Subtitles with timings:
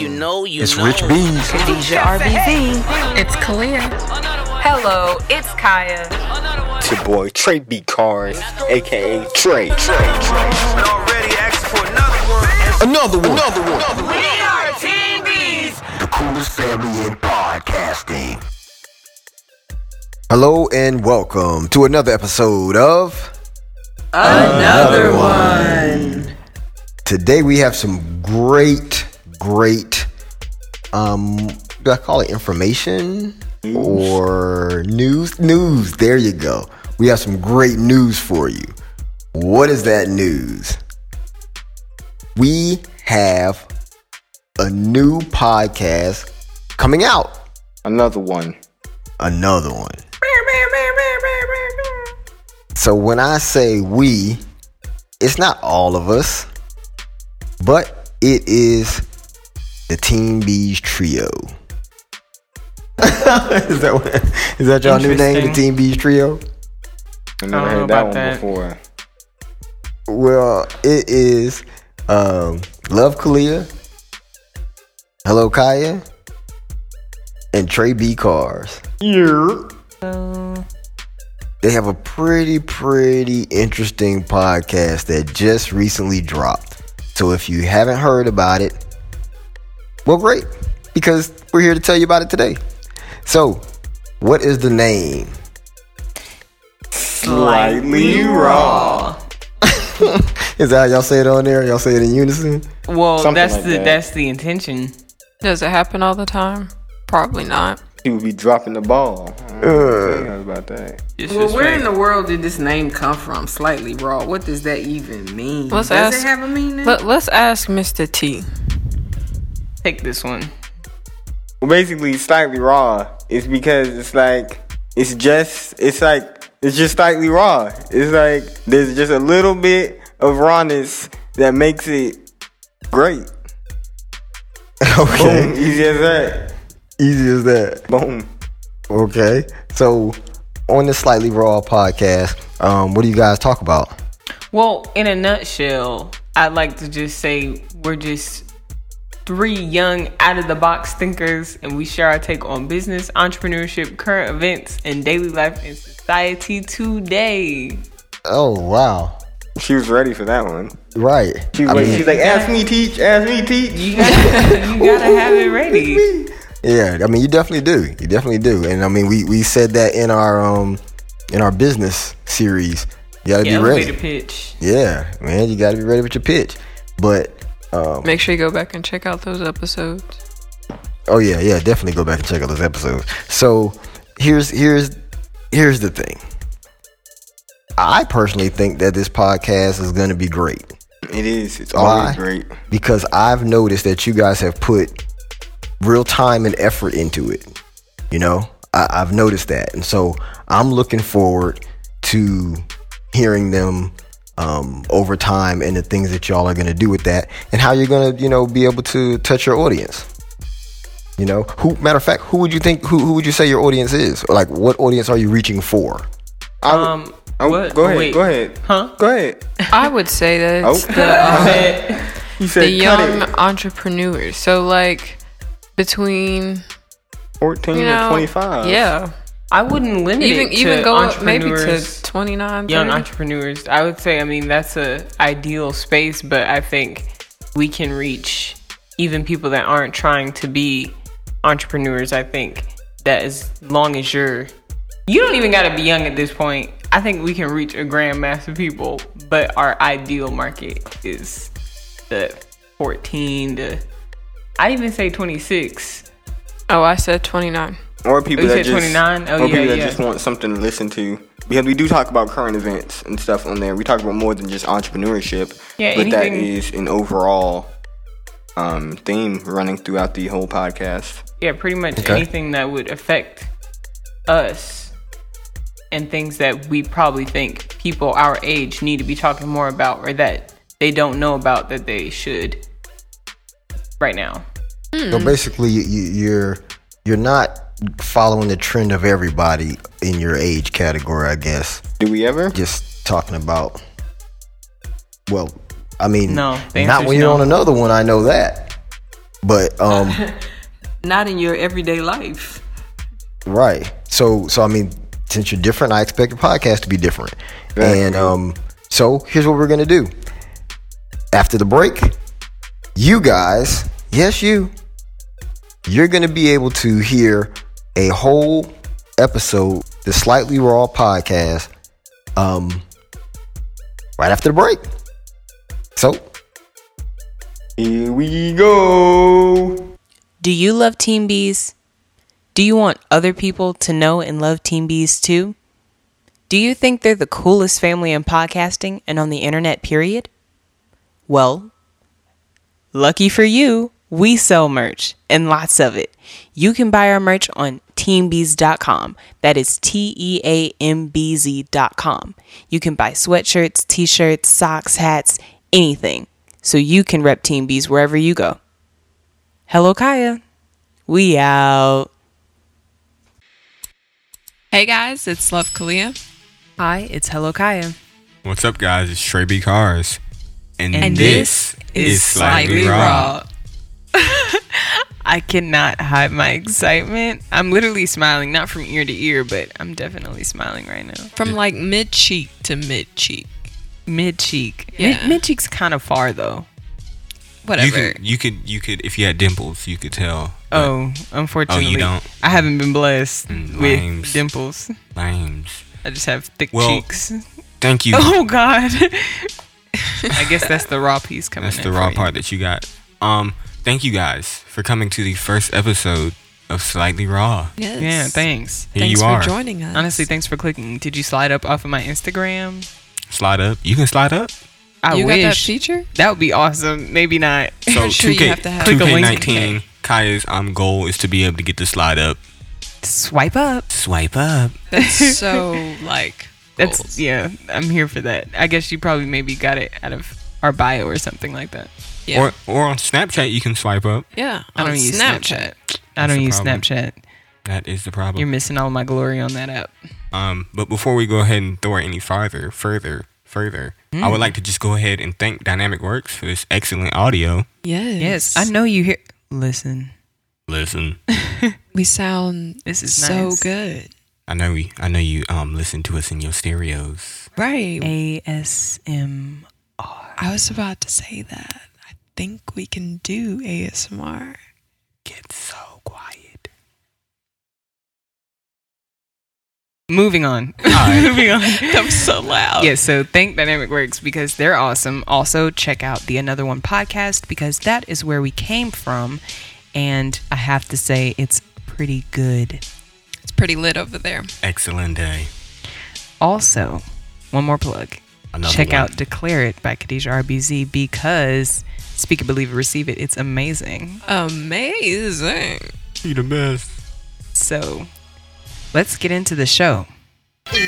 [0.00, 0.18] you mm.
[0.18, 0.86] know, you It's know.
[0.86, 1.50] Rich Beans.
[1.50, 3.18] Khadijah RBV.
[3.18, 3.80] It's Kalia.
[4.62, 6.08] Hello, it's Kaya.
[6.78, 9.68] It's your boy Trey B Cars, aka Trey.
[9.68, 9.76] Trey.
[9.76, 10.50] Trey.
[10.88, 12.88] already asked for another one.
[12.88, 13.38] Another one.
[13.38, 14.06] Another one.
[14.08, 15.78] We are Team Bees.
[16.00, 18.42] The coolest family in podcasting.
[20.30, 23.30] Hello and welcome to another episode of
[24.12, 26.34] Another one.
[27.04, 29.04] Today we have some great,
[29.40, 30.06] great,
[30.92, 31.48] um,
[31.82, 33.34] do I call it information
[33.74, 35.40] or news?
[35.40, 35.92] News.
[35.96, 36.68] There you go.
[36.98, 38.64] We have some great news for you.
[39.32, 40.76] What is that news?
[42.36, 43.66] We have
[44.58, 46.30] a new podcast
[46.76, 47.40] coming out.
[47.84, 48.56] Another one.
[49.18, 49.90] Another one.
[52.74, 54.38] So when I say we,
[55.20, 56.46] it's not all of us,
[57.64, 59.06] but it is
[59.90, 61.26] the Team Bees trio.
[63.02, 64.06] is that what,
[64.60, 65.52] is that y'all new name, the Interesting.
[65.52, 66.38] Team Bees trio?
[67.42, 68.34] I never I don't know heard that about one that.
[68.34, 68.78] before.
[70.06, 71.64] Well, it is
[72.08, 73.68] um, Love Kalia,
[75.26, 76.00] Hello Kaya,
[77.52, 78.80] and Trey B Cars.
[79.00, 79.64] Yeah.
[81.62, 86.80] They have a pretty, pretty interesting podcast that just recently dropped.
[87.16, 88.86] So if you haven't heard about it,
[90.06, 90.44] well, great,
[90.94, 92.56] because we're here to tell you about it today.
[93.24, 93.60] So,
[94.20, 95.28] what is the name?
[96.90, 99.16] Slightly raw.
[100.58, 101.64] Is that how y'all say it on there?
[101.64, 102.62] Y'all say it in unison?
[102.88, 103.84] Well, Something that's like the that.
[103.84, 104.92] that's the intention.
[105.40, 106.68] Does it happen all the time?
[107.06, 107.82] Probably not.
[108.02, 109.34] He would be dropping the ball.
[109.62, 109.66] Uh.
[109.66, 111.02] I about that.
[111.30, 111.78] Well, where fake.
[111.78, 113.46] in the world did this name come from?
[113.46, 114.24] Slightly raw.
[114.24, 115.68] What does that even mean?
[115.68, 116.84] Let's does ask- it have a meaning?
[116.86, 118.10] Let, let's ask Mr.
[118.10, 118.42] T.
[119.82, 120.42] take this one.
[121.60, 124.60] Well, basically, slightly raw is because it's like
[124.96, 127.72] it's just it's like it's just slightly raw.
[127.90, 132.32] It's like there's just a little bit of rawness that makes it
[132.90, 133.24] great.
[134.96, 135.52] Boom, Okay.
[135.60, 136.54] easy as that.
[136.98, 137.86] Easy as that.
[137.88, 138.26] Boom.
[138.90, 139.44] Okay.
[139.74, 140.12] So,
[140.68, 144.00] on this Slightly Raw podcast, um, what do you guys talk about?
[144.52, 148.49] Well, in a nutshell, I'd like to just say we're just
[149.30, 153.96] three young, out of the box thinkers, and we share our take on business, entrepreneurship,
[153.96, 157.78] current events, and daily life in society today.
[158.24, 159.16] Oh, wow.
[159.60, 160.72] She was ready for that one.
[160.96, 161.32] Right.
[161.54, 163.70] She was I mean, She's like, ask me, teach, ask me, teach.
[163.70, 166.26] You gotta, you gotta have it ready.
[166.64, 167.84] yeah, I mean, you definitely do.
[167.84, 168.68] You definitely do.
[168.68, 170.76] And I mean, we, we said that in our um
[171.32, 172.88] in our business series.
[173.24, 173.96] You gotta be Elevator ready.
[173.96, 174.56] pitch.
[174.58, 176.56] Yeah, man, you gotta be ready with your pitch.
[177.00, 177.39] But
[177.72, 180.02] um, Make sure you go back and check out those episodes.
[181.08, 183.04] Oh yeah, yeah, definitely go back and check out those episodes.
[183.28, 183.72] So
[184.18, 184.90] here's here's
[185.52, 186.18] here's the thing.
[187.78, 190.62] I personally think that this podcast is gonna be great
[191.12, 191.58] It is.
[191.60, 191.80] It's Why?
[191.80, 192.46] always great.
[192.68, 195.06] because I've noticed that you guys have put
[195.80, 197.60] real time and effort into it.
[198.10, 200.14] You know, I, I've noticed that, and so
[200.48, 201.64] I'm looking forward
[202.02, 202.56] to
[203.14, 203.92] hearing them
[204.40, 207.72] um, over time and the things that y'all are gonna do with that, and how
[207.72, 210.06] you're gonna, you know, be able to touch your audience.
[211.18, 211.76] You know, who?
[211.76, 212.84] Matter of fact, who would you think?
[212.86, 214.24] Who, who would you say your audience is?
[214.24, 216.00] Or like, what audience are you reaching for?
[216.62, 217.74] I would- Um, I would- what?
[217.74, 217.96] Go ahead.
[217.98, 218.14] Wait.
[218.14, 218.58] Go ahead.
[218.66, 218.94] Huh?
[218.98, 219.44] Go ahead.
[219.72, 220.92] I would say that it's Oh.
[220.98, 222.08] the, um,
[222.38, 223.38] He said, the young it.
[223.38, 224.36] entrepreneurs.
[224.36, 225.18] So, like,
[225.76, 226.62] between,
[227.38, 228.66] 14 you to know, 25.
[228.66, 229.10] yeah.
[229.52, 232.02] I wouldn't limit Even, it to even go up maybe to entrepreneurs.
[232.02, 233.66] 29, young entrepreneurs.
[233.66, 237.06] I would say, I mean, that's a ideal space, but I think
[237.56, 238.56] we can reach
[238.96, 240.92] even people that aren't trying to be
[241.42, 242.12] entrepreneurs.
[242.12, 242.64] I think
[243.04, 244.46] that as long as you're,
[245.08, 246.70] you don't even got to be young at this point.
[246.92, 251.50] I think we can reach a grand mass of people, but our ideal market is
[252.08, 252.36] the
[252.78, 253.78] 14 to,
[254.58, 256.12] I'd even say 26.
[256.68, 257.76] Oh, I said 29.
[258.04, 259.28] Or people Oh, you that said just 29?
[259.28, 259.86] Oh, or yeah, people that yeah.
[259.86, 261.18] just want something to listen to.
[261.48, 263.74] Because we do talk about current events and stuff on there.
[263.76, 265.60] We talk about more than just entrepreneurship.
[265.78, 267.66] Yeah, but that anything- is an overall
[268.56, 271.22] um, theme running throughout the whole podcast.
[271.40, 272.14] Yeah, pretty much Okay.
[272.14, 273.46] anything that would affect
[274.28, 274.92] us
[275.92, 280.00] and things that we probably think people our age need to be talking more about
[280.06, 282.66] or that they don't know about that they should
[284.00, 284.44] right now.
[284.94, 286.56] So basically, you, you, you're
[287.04, 287.69] you're not
[288.00, 291.80] following the trend of everybody in your age category, I guess.
[291.98, 292.50] Do we ever?
[292.50, 293.82] Just talking about.
[295.30, 295.48] Well,
[295.98, 297.34] I mean, No, not when you're no.
[297.34, 297.90] on another one.
[297.90, 298.76] I know that.
[299.42, 300.12] But um,
[301.04, 302.62] Not in your everyday life.
[303.46, 303.90] right.
[304.08, 304.90] So so I mean,
[305.26, 307.34] since you're different, I expect your podcast to be different.
[307.76, 307.96] Right.
[307.96, 308.54] And um,
[308.90, 310.06] so here's what we're gonna do.
[311.32, 312.00] After the break,
[312.96, 314.68] you guys, yes, you,
[315.86, 317.52] you're gonna be able to hear
[317.96, 318.66] a whole
[319.18, 321.68] episode, the Slightly Raw podcast,
[322.36, 322.82] um,
[324.18, 324.78] right after the break.
[325.96, 326.14] So
[327.76, 329.96] Here we go.
[330.40, 331.74] Do you love Team Bees?
[332.54, 335.54] Do you want other people to know and love Team Bees too?
[336.48, 340.28] Do you think they're the coolest family in podcasting and on the internet, period?
[341.28, 341.70] Well,
[342.92, 346.14] lucky for you, we sell merch and lots of it.
[346.52, 349.16] You can buy our merch on teambees.com.
[349.40, 352.34] That is T E A M B Z.com.
[352.68, 355.38] You can buy sweatshirts, t shirts, socks, hats,
[355.72, 356.26] anything.
[356.62, 358.58] So you can rep Team Bees wherever you go.
[359.66, 360.42] Hello, Kaya.
[361.06, 362.10] We out.
[364.70, 366.16] Hey guys, it's Love Kalia.
[366.78, 367.92] Hi, it's Hello, Kaya.
[368.42, 369.10] What's up, guys?
[369.10, 369.60] It's Trey B.
[369.60, 370.18] Cars.
[370.78, 373.42] And, And this, is Slightly Raw.
[375.24, 377.42] I cannot hide my excitement.
[377.52, 381.24] I'm literally smiling, not from ear to ear, but I'm definitely smiling right now.
[381.34, 383.46] From like mid cheek to mid cheek.
[384.06, 384.92] Mid cheek.
[384.98, 385.18] Yeah.
[385.20, 386.66] Mid, mid cheek's kind of far though.
[387.62, 388.12] You Whatever.
[388.14, 390.54] could, you could, you could, if you had dimples, you could tell.
[390.70, 392.24] but Oh, unfortunately, don't?
[392.42, 394.32] I haven't been blessed Mm, with lames.
[394.32, 394.90] dimples.
[395.14, 395.84] Lames.
[396.04, 397.30] I just have thick Well, cheeks.
[397.80, 398.14] Thank you.
[398.16, 398.90] Oh God.
[400.24, 401.66] I guess that's the raw piece coming.
[401.68, 402.16] That's in the for raw you.
[402.16, 402.90] part that you got.
[403.22, 403.54] Um,
[403.84, 406.34] thank you guys for coming to the first episode
[406.68, 407.68] of Slightly Raw.
[407.76, 408.00] yes.
[408.00, 408.86] Yeah, thanks.
[408.94, 409.42] Here Thanks you for are.
[409.42, 409.96] joining us.
[409.96, 410.98] Honestly, thanks for clicking.
[410.98, 412.84] Did you slide up off of my Instagram?
[413.30, 413.78] Slide up.
[413.82, 414.50] You can slide up.
[415.02, 416.04] I you wish got that feature?
[416.16, 417.12] that would be awesome.
[417.12, 417.70] Maybe not.
[417.90, 419.26] So sure 2K, have to have- Click a link.
[419.26, 422.38] 2K19, Kaya's um goal is to be able to get the slide up.
[423.02, 423.90] Swipe up.
[423.90, 424.70] Swipe up.
[424.90, 425.72] That's so
[426.04, 426.46] like
[426.76, 427.50] That's yeah.
[427.68, 428.48] I'm here for that.
[428.56, 431.88] I guess you probably maybe got it out of our bio or something like that.
[432.30, 432.40] Yeah.
[432.42, 434.24] Or or on Snapchat you can swipe up.
[434.36, 434.62] yeah.
[434.76, 435.74] I don't use Snapchat.
[436.16, 436.80] I That's don't the use problem.
[436.80, 437.12] Snapchat.
[437.64, 438.38] That is the problem.
[438.40, 439.90] You're missing all my glory on that app.
[440.32, 444.40] Um, but before we go ahead and throw it any farther, further, further, I would
[444.40, 447.66] like to just go ahead and thank Dynamic Works for this excellent audio.
[447.84, 448.20] Yes.
[448.20, 449.18] Yes, I know you hear.
[449.50, 450.10] Listen,
[450.68, 451.18] Listen,
[451.94, 453.60] We sound This is so nice.
[453.62, 454.08] good.
[454.48, 457.50] I know we, I know you um listen to us in your stereos.
[457.56, 458.00] Right.
[458.00, 459.64] ASM.
[459.98, 461.82] I was about to say that.
[462.30, 464.54] I think we can do ASMR.
[465.24, 466.68] Get so quiet.
[470.08, 470.74] Moving on.
[470.84, 471.22] Alright.
[471.22, 471.60] Moving on.
[471.60, 472.84] That was so loud.
[472.84, 475.24] Yeah, so thank Dynamic Works because they're awesome.
[475.26, 479.40] Also, check out the Another One podcast because that is where we came from.
[479.92, 482.74] And I have to say, it's pretty good.
[483.42, 484.44] It's pretty lit over there.
[484.62, 485.46] Excellent day.
[486.40, 487.02] Also,
[487.50, 488.16] one more plug.
[488.52, 488.96] Another check one.
[488.96, 491.84] out Declare It by Khadijah RBZ because
[492.16, 493.18] Speak It, Believe It, Receive It.
[493.18, 494.20] It's amazing.
[494.28, 495.80] Amazing.
[496.22, 496.90] You the best.
[497.56, 498.06] So
[498.94, 500.06] let's get into the show.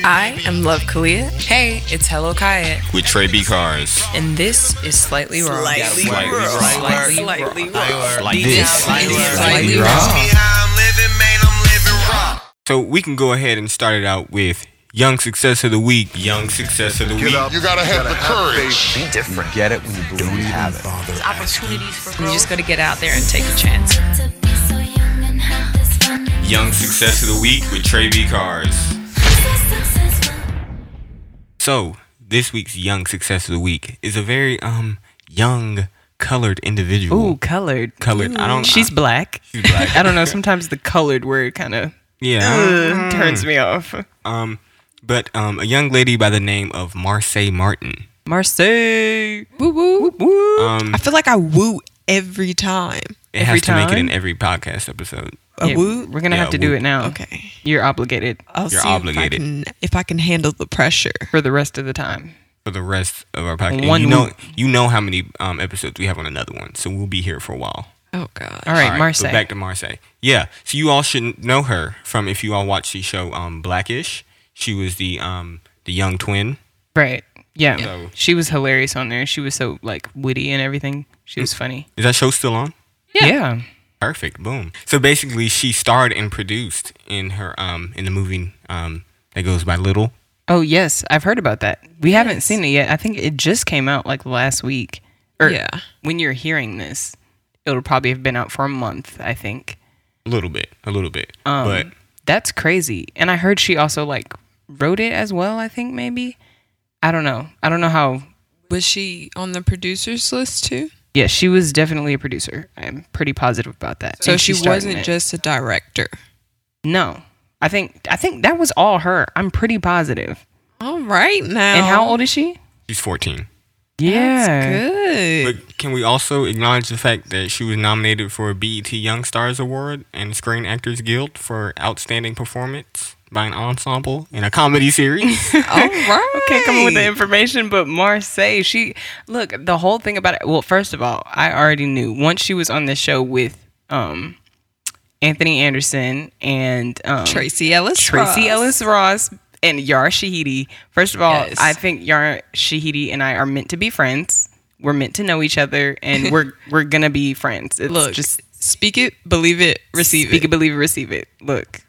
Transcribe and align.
I 0.04 0.40
am 0.46 0.62
Love 0.62 0.82
Kalia. 0.82 1.28
Hey, 1.30 1.82
it's 1.86 2.06
Hello 2.06 2.34
Kaya, 2.34 2.80
With 2.94 3.04
Trey 3.06 3.26
B 3.26 3.42
Cars. 3.42 4.00
and 4.14 4.36
this 4.36 4.80
is 4.84 4.98
Slightly 4.98 5.42
Wrong. 5.42 5.62
Slightly 5.64 6.02
Slightly 6.04 7.14
Slightly 7.14 7.70
Like 7.70 8.36
This 8.36 8.44
this. 8.44 8.70
is 8.70 8.84
Slightly 8.84 9.14
Slightly 9.14 9.76
Raw. 9.78 9.84
raw. 9.86 10.14
Me 10.14 10.28
how 10.30 10.66
I'm 10.66 10.76
living, 10.76 11.18
man, 11.18 11.40
I'm 11.42 11.62
living 11.62 12.08
raw. 12.08 12.40
So 12.68 12.80
we 12.80 13.02
can 13.02 13.16
go 13.16 13.32
ahead 13.32 13.58
and 13.58 13.70
start 13.70 13.94
it 13.94 14.04
out 14.04 14.30
with 14.30 14.64
Young 14.94 15.18
Success 15.18 15.64
of 15.64 15.70
the 15.70 15.80
Week. 15.80 16.10
Young 16.14 16.50
Success 16.50 17.00
of 17.00 17.08
the 17.08 17.14
Week. 17.14 17.34
Up. 17.34 17.50
You 17.50 17.62
gotta 17.62 17.82
have 17.82 18.04
the 18.04 18.14
courage. 18.14 18.94
be 18.94 19.10
different. 19.10 19.50
Get 19.54 19.72
it 19.72 19.82
when 19.82 19.94
you 19.94 20.02
believe 20.18 20.36
you 20.36 20.44
have 20.44 20.74
it. 20.74 21.26
opportunities 21.26 21.96
for 21.96 22.22
You 22.22 22.28
just 22.28 22.50
got 22.50 22.56
to 22.56 22.62
get 22.62 22.78
out 22.78 22.98
there 22.98 23.14
and 23.14 23.26
take 23.26 23.42
a 23.44 23.56
chance. 23.56 23.96
Young 26.46 26.72
Success 26.72 27.22
of 27.22 27.28
the 27.34 27.40
Week 27.40 27.62
with 27.72 27.82
Trey 27.84 28.10
B 28.10 28.28
Cars. 28.28 28.68
So 31.58 31.96
this 32.20 32.52
week's 32.52 32.76
Young 32.76 33.06
Success 33.06 33.48
of 33.48 33.54
the 33.54 33.60
Week 33.60 33.98
is 34.02 34.14
a 34.14 34.22
very 34.22 34.60
um 34.60 34.98
young 35.30 35.88
colored 36.18 36.58
individual. 36.58 37.30
Ooh, 37.30 37.36
colored. 37.38 37.98
Colored. 37.98 38.36
I 38.36 38.46
don't. 38.46 38.66
She's 38.66 38.90
I- 38.90 38.94
black. 38.94 39.40
she's 39.42 39.62
black. 39.62 39.96
I 39.96 40.02
don't 40.02 40.14
know. 40.14 40.26
Sometimes 40.26 40.68
the 40.68 40.76
colored 40.76 41.24
word 41.24 41.54
kind 41.54 41.74
of 41.74 41.94
yeah. 42.20 43.08
turns 43.10 43.46
me 43.46 43.56
off. 43.56 43.94
Um, 44.26 44.58
but 45.02 45.28
um, 45.34 45.58
a 45.58 45.64
young 45.64 45.90
lady 45.90 46.16
by 46.16 46.30
the 46.30 46.40
name 46.40 46.70
of 46.72 46.94
Marsai 46.94 47.52
Martin. 47.52 48.06
Marsai. 48.26 49.46
Woo 49.58 49.70
woo. 49.70 50.10
Woo. 50.18 50.58
Um, 50.66 50.94
I 50.94 50.98
feel 50.98 51.12
like 51.12 51.28
I 51.28 51.36
woo 51.36 51.80
every 52.08 52.54
time. 52.54 53.00
it 53.32 53.40
every 53.40 53.44
has 53.46 53.60
to 53.62 53.74
make 53.74 53.90
it 53.90 53.98
in 53.98 54.08
every 54.10 54.34
podcast 54.34 54.88
episode. 54.88 55.36
A 55.58 55.68
Yeah, 55.68 55.76
woo. 55.76 56.06
We're 56.06 56.20
gonna 56.20 56.36
Yeah, 56.36 56.42
have 56.42 56.50
to 56.50 56.58
do 56.58 56.72
it 56.74 56.82
now. 56.82 57.06
Okay. 57.06 57.52
You're 57.62 57.82
obligated 57.84 58.40
I'll 58.54 58.68
You're 58.68 58.80
see 58.80 58.88
obligated. 58.88 59.34
if 59.34 59.40
I 59.40 59.64
can 59.64 59.64
if 59.82 59.96
I 59.96 60.02
can 60.02 60.18
handle 60.18 60.52
the 60.52 60.66
pressure. 60.66 61.12
for 61.30 61.40
the 61.40 61.52
rest 61.52 61.78
of 61.78 61.84
the 61.84 61.92
time. 61.92 62.34
for 62.64 62.70
the 62.70 62.82
rest 62.82 63.26
of 63.34 63.44
our 63.44 63.56
podcast. 63.56 63.78
And 63.78 63.88
One 63.88 64.02
you 64.02 64.06
know, 64.08 64.24
week. 64.26 64.34
you 64.56 64.68
know 64.68 64.88
how 64.88 65.00
many 65.00 65.24
um, 65.40 65.58
episodes 65.60 65.98
we 65.98 66.06
have 66.06 66.18
on 66.18 66.26
another 66.26 66.52
one, 66.54 66.74
so 66.74 66.90
we'll 66.90 67.06
be 67.08 67.22
here 67.22 67.40
for 67.40 67.52
a 67.54 67.58
while. 67.58 67.88
Oh 68.14 68.28
god. 68.34 68.62
All 68.66 68.72
right, 68.74 68.90
All 68.92 68.98
right, 68.98 69.00
Marsai. 69.00 69.32
Back 69.32 69.48
to 69.48 69.54
Marsai. 69.54 69.98
Yeah, 70.20 70.46
so 70.64 70.76
you 70.78 70.90
all 70.90 71.02
should 71.02 71.42
know 71.44 71.62
her 71.62 71.96
from 72.04 72.28
if 72.28 72.44
you 72.44 72.54
all 72.54 72.66
watch 72.66 72.92
the 72.92 73.02
show 73.02 73.32
um, 73.32 73.62
Blackish. 73.62 74.24
She 74.54 74.74
was 74.74 74.96
the 74.96 75.18
um, 75.20 75.60
the 75.84 75.92
young 75.92 76.18
twin. 76.18 76.58
right. 76.96 77.24
Yeah. 77.54 77.76
So- 77.76 78.10
She 78.14 78.32
was 78.34 78.48
hilarious 78.48 78.96
on 78.96 79.10
there. 79.10 79.26
She 79.26 79.40
was 79.42 79.54
so 79.54 79.78
like 79.82 80.08
witty 80.14 80.50
and 80.50 80.62
everything. 80.62 81.04
She 81.26 81.40
was 81.40 81.52
funny. 81.52 81.86
Is 81.98 82.04
that 82.04 82.14
show 82.14 82.30
still 82.30 82.54
on? 82.54 82.72
Yeah. 83.14 83.60
Perfect. 84.00 84.42
Boom. 84.42 84.72
So 84.86 84.98
basically, 84.98 85.48
she 85.48 85.70
starred 85.70 86.12
and 86.14 86.32
produced 86.32 86.94
in 87.06 87.30
her 87.30 87.54
um 87.60 87.92
in 87.94 88.04
the 88.06 88.10
movie 88.10 88.54
um 88.70 89.04
that 89.34 89.42
goes 89.42 89.64
by 89.64 89.76
Little. 89.76 90.12
Oh 90.48 90.60
yes, 90.62 91.04
I've 91.10 91.24
heard 91.24 91.38
about 91.38 91.60
that. 91.60 91.80
We 92.00 92.12
haven't 92.12 92.40
seen 92.40 92.64
it 92.64 92.68
yet. 92.68 92.90
I 92.90 92.96
think 92.96 93.18
it 93.18 93.36
just 93.36 93.66
came 93.66 93.86
out 93.88 94.06
like 94.06 94.24
last 94.26 94.62
week. 94.62 95.02
Or 95.38 95.50
Yeah. 95.50 95.68
when 96.00 96.18
you're 96.18 96.32
hearing 96.32 96.78
this, 96.78 97.14
it'll 97.66 97.82
probably 97.82 98.10
have 98.10 98.22
been 98.22 98.36
out 98.36 98.50
for 98.50 98.64
a 98.64 98.68
month. 98.68 99.20
I 99.20 99.34
think. 99.34 99.76
A 100.24 100.30
little 100.30 100.50
bit, 100.50 100.70
a 100.84 100.90
little 100.90 101.10
bit, 101.10 101.36
Um, 101.44 101.64
but 101.66 101.86
that's 102.26 102.52
crazy. 102.52 103.08
And 103.16 103.30
I 103.30 103.36
heard 103.36 103.58
she 103.60 103.76
also 103.76 104.04
like 104.04 104.32
wrote 104.68 105.00
it 105.00 105.12
as 105.12 105.32
well. 105.32 105.58
I 105.58 105.68
think 105.68 105.92
maybe. 105.94 106.36
I 107.02 107.10
don't 107.10 107.24
know. 107.24 107.48
I 107.62 107.68
don't 107.68 107.80
know 107.80 107.88
how. 107.88 108.22
Was 108.70 108.84
she 108.84 109.30
on 109.36 109.52
the 109.52 109.60
producers 109.62 110.32
list 110.32 110.64
too? 110.64 110.88
Yeah, 111.14 111.26
she 111.26 111.48
was 111.48 111.72
definitely 111.72 112.14
a 112.14 112.18
producer. 112.18 112.70
I'm 112.76 113.04
pretty 113.12 113.32
positive 113.34 113.74
about 113.76 114.00
that. 114.00 114.24
So 114.24 114.32
And 114.32 114.40
she 114.40 114.54
wasn't 114.66 114.96
it. 114.98 115.04
just 115.04 115.34
a 115.34 115.38
director. 115.38 116.06
No, 116.84 117.22
I 117.60 117.68
think 117.68 118.00
I 118.08 118.16
think 118.16 118.42
that 118.44 118.58
was 118.58 118.70
all 118.76 119.00
her. 119.00 119.26
I'm 119.36 119.50
pretty 119.50 119.78
positive. 119.78 120.46
All 120.80 121.00
right 121.00 121.44
now. 121.44 121.74
And 121.74 121.84
how 121.86 122.08
old 122.08 122.20
is 122.20 122.30
she? 122.30 122.58
she's 122.88 122.98
14. 122.98 123.46
Yeah, 123.98 124.88
Good. 124.88 125.44
But 125.44 125.78
can 125.78 125.92
we 125.92 126.02
also 126.02 126.44
acknowledge 126.44 126.88
the 126.88 126.96
fact 126.96 127.30
that 127.30 127.50
she 127.50 127.62
was 127.64 127.76
nominated 127.76 128.32
for 128.32 128.50
a 128.50 128.54
BET 128.54 128.92
Young 128.92 129.22
Stars 129.24 129.60
Award 129.60 130.04
and 130.12 130.34
Screen 130.34 130.64
Actors 130.66 131.00
Guild 131.02 131.38
for 131.38 131.72
Outstanding 131.78 132.34
Performance 132.34 133.14
by 133.30 133.46
an 133.46 133.52
ensemble 133.52 134.26
in 134.32 134.44
a 134.44 134.50
comedy 134.50 134.90
series? 134.90 135.54
All 135.54 135.60
right. 135.62 136.42
can't 136.48 136.64
come 136.64 136.78
up 136.78 136.84
with 136.86 136.94
the 136.94 137.06
information, 137.06 137.68
but 137.68 137.86
Marsai, 137.86 138.64
she 138.64 138.94
look 139.28 139.54
the 139.58 139.78
whole 139.78 139.98
thing 139.98 140.16
about 140.16 140.34
it. 140.34 140.48
Well, 140.48 140.62
first 140.62 140.94
of 140.94 141.02
all, 141.02 141.22
I 141.26 141.52
already 141.52 141.86
knew 141.86 142.12
once 142.12 142.42
she 142.42 142.54
was 142.54 142.70
on 142.70 142.86
the 142.86 142.94
show 142.96 143.22
with 143.22 143.56
um 143.90 144.36
Anthony 145.20 145.60
Anderson 145.60 146.32
and 146.40 147.00
um, 147.04 147.24
Tracee 147.24 147.72
Ellis. 147.72 148.00
Tracee 148.00 148.48
Ross. 148.48 148.82
Ellis 148.82 148.82
Ross 148.82 149.30
and 149.62 149.80
Yara 149.80 150.10
Shahidi. 150.10 150.68
First 150.90 151.14
of 151.14 151.22
all, 151.22 151.46
Yes. 151.46 151.58
I 151.60 151.72
think 151.72 152.04
Yara 152.04 152.42
Shahidi 152.54 153.12
and 153.12 153.22
I 153.22 153.34
are 153.34 153.46
meant 153.46 153.70
to 153.70 153.76
be 153.76 153.90
friends. 153.90 154.48
We're 154.80 154.92
meant 154.92 155.14
to 155.16 155.22
know 155.22 155.42
each 155.42 155.58
other, 155.58 155.96
and 156.02 156.32
we're 156.32 156.52
we're 156.70 156.84
gonna 156.84 157.10
be 157.10 157.34
friends. 157.34 157.78
It's 157.78 157.92
Look, 157.92 158.12
just 158.12 158.40
speak 158.52 158.98
it, 158.98 159.14
believe 159.28 159.60
it, 159.60 159.80
receive 159.94 160.26
speak 160.26 160.26
it. 160.26 160.28
Speak 160.38 160.44
it, 160.44 160.48
believe 160.50 160.72
it, 160.72 160.76
receive 160.76 161.12
it. 161.12 161.28
Look, 161.40 161.80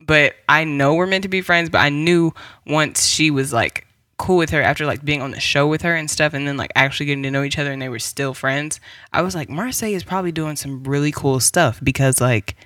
but 0.00 0.34
I 0.48 0.64
know 0.64 0.94
we're 0.94 1.06
meant 1.06 1.22
to 1.24 1.28
be 1.28 1.42
friends. 1.42 1.68
But 1.68 1.78
I 1.78 1.90
knew 1.90 2.32
once 2.66 3.06
she 3.06 3.30
was 3.30 3.52
like 3.52 3.86
cool 4.16 4.38
with 4.38 4.50
her 4.50 4.60
after 4.62 4.84
like 4.86 5.04
being 5.04 5.22
on 5.22 5.30
the 5.30 5.38
show 5.40 5.66
with 5.66 5.82
her 5.82 5.94
and 5.94 6.10
stuff, 6.10 6.32
and 6.32 6.48
then 6.48 6.56
like 6.56 6.72
actually 6.74 7.06
getting 7.06 7.22
to 7.24 7.30
know 7.30 7.42
each 7.42 7.58
other, 7.58 7.70
and 7.70 7.82
they 7.82 7.90
were 7.90 7.98
still 7.98 8.32
friends. 8.32 8.80
I 9.12 9.20
was 9.20 9.34
like, 9.34 9.48
Marsai 9.50 9.92
is 9.92 10.02
probably 10.02 10.32
doing 10.32 10.56
some 10.56 10.82
really 10.84 11.12
cool 11.12 11.40
stuff 11.40 11.78
because 11.82 12.18
like 12.20 12.56